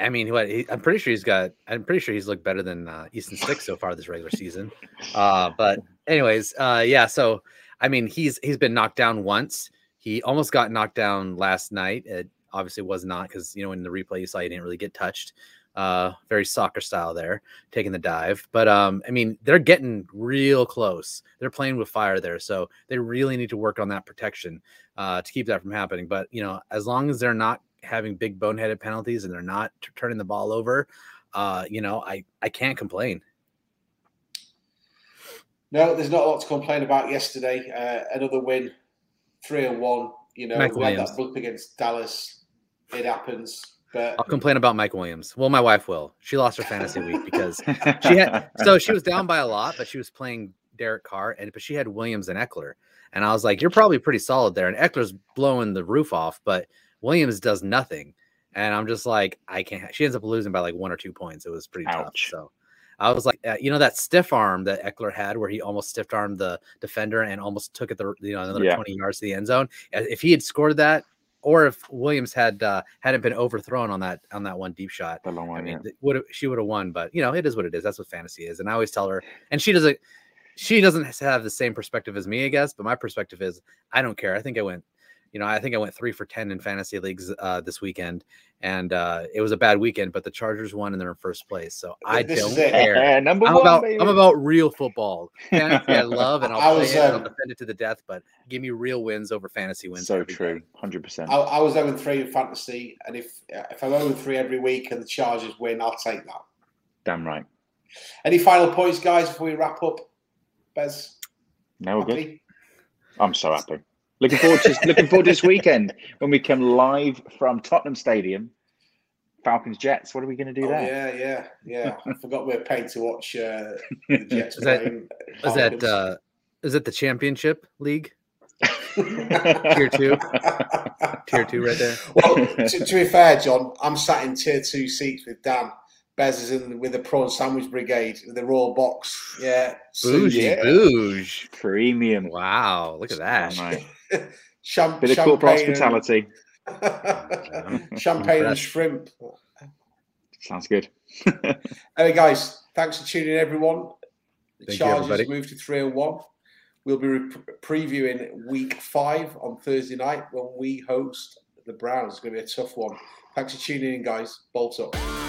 [0.00, 1.52] I mean, what he, I'm pretty sure he's got.
[1.68, 4.70] I'm pretty sure he's looked better than uh, Easton Stick so far this regular season.
[5.14, 7.06] Uh, but anyways, uh, yeah.
[7.06, 7.42] So
[7.80, 9.70] I mean, he's he's been knocked down once.
[10.04, 12.04] He almost got knocked down last night.
[12.04, 14.76] It obviously was not because you know in the replay you saw he didn't really
[14.76, 15.32] get touched.
[15.74, 18.46] Uh, very soccer style there, taking the dive.
[18.52, 21.22] But um, I mean, they're getting real close.
[21.40, 24.60] They're playing with fire there, so they really need to work on that protection
[24.98, 26.06] uh, to keep that from happening.
[26.06, 29.72] But you know, as long as they're not having big boneheaded penalties and they're not
[29.80, 30.86] t- turning the ball over,
[31.32, 33.22] uh, you know, I I can't complain.
[35.72, 37.68] No, there's not a lot to complain about yesterday.
[37.70, 38.70] Uh, another win,
[39.46, 40.10] three and one.
[40.36, 42.44] You know, Mike we had that blip against Dallas.
[42.92, 43.62] It happens.
[43.92, 45.36] But I'll complain about Mike Williams.
[45.36, 46.14] Well, my wife will.
[46.18, 47.60] She lost her fantasy week because
[48.02, 51.36] she had so she was down by a lot, but she was playing Derek Carr,
[51.38, 52.72] and but she had Williams and Ekeler,
[53.12, 56.40] and I was like, "You're probably pretty solid there." And Ekeler's blowing the roof off,
[56.44, 56.66] but
[57.02, 58.14] Williams does nothing,
[58.52, 59.94] and I'm just like, I can't.
[59.94, 61.46] She ends up losing by like one or two points.
[61.46, 62.14] It was pretty tough.
[62.16, 62.50] So
[62.98, 65.90] I was like, uh, you know, that stiff arm that Ekeler had, where he almost
[65.90, 68.76] stiff armed the defender and almost took it the you know another Yeah.
[68.76, 69.68] 20 yards to the end zone.
[69.94, 71.04] Uh, If he had scored that.
[71.46, 75.20] Or if Williams had uh, hadn't been overthrown on that on that one deep shot,
[75.26, 75.90] long I one, mean, yeah.
[76.00, 77.82] would she would have won, but you know, it is what it is.
[77.82, 78.60] That's what fantasy is.
[78.60, 79.98] And I always tell her, and she doesn't,
[80.56, 82.72] she doesn't have the same perspective as me, I guess.
[82.72, 83.60] But my perspective is,
[83.92, 84.34] I don't care.
[84.34, 84.84] I think I went,
[85.34, 88.24] you know, I think I went three for ten in fantasy leagues uh, this weekend,
[88.62, 90.12] and uh, it was a bad weekend.
[90.12, 92.70] But the Chargers won, and they're in first place, so I This is don't it.
[92.70, 93.20] care.
[93.20, 94.00] Number I'm one, about baby.
[94.00, 95.30] I'm about real football.
[95.50, 96.98] Fantasy I love, and I'll I play was, it.
[96.98, 98.00] and I'll um, defend it to the death.
[98.06, 100.06] But give me real wins over fantasy wins.
[100.06, 101.30] so true, hundred percent.
[101.30, 102.96] I, I was 0 3 in fantasy.
[103.06, 106.42] And if if I'm 0 3 every week and the Chargers win, I'll take that.
[107.04, 107.44] Damn right.
[108.24, 109.98] Any final points, guys, before we wrap up?
[110.76, 111.16] Bez?
[111.80, 112.38] No, we're good.
[113.18, 113.78] I'm so happy.
[114.24, 118.48] Looking forward to looking forward to this weekend when we come live from Tottenham Stadium.
[119.44, 120.14] Falcons Jets.
[120.14, 121.14] What are we going to do Oh, there?
[121.14, 121.96] yeah, yeah, yeah.
[122.06, 123.72] I forgot we're paid to watch uh,
[124.08, 125.08] the Jets Is that- playing.
[125.44, 126.16] Is that uh,
[126.62, 128.12] is it the championship league?
[128.94, 130.16] Tier two?
[131.26, 131.96] Tier two right there.
[132.14, 135.70] well, to, to be fair, John, I'm sat in tier two seats with Dan.
[136.16, 139.36] Bez is in with the prawn sandwich brigade with the raw box.
[139.40, 140.62] Yeah, Bougie, yeah.
[140.62, 141.48] bouge.
[141.52, 142.28] Premium.
[142.28, 143.54] Wow, look at that.
[143.54, 143.86] Damn right.
[144.62, 146.28] Cham- Bit of corporate champagne and-
[146.72, 147.96] hospitality.
[147.98, 149.10] champagne and shrimp.
[150.40, 150.88] Sounds good.
[151.96, 153.88] Anyway, guys, thanks for tuning in, everyone.
[154.58, 155.28] The Thank you, Chargers everybody.
[155.28, 156.18] moved to three and one.
[156.84, 157.30] We'll be re-
[157.62, 162.14] previewing week five on Thursday night when we host the Browns.
[162.14, 162.96] It's going to be a tough one.
[163.36, 164.40] Thanks for tuning in, guys.
[164.52, 165.23] Bolt up.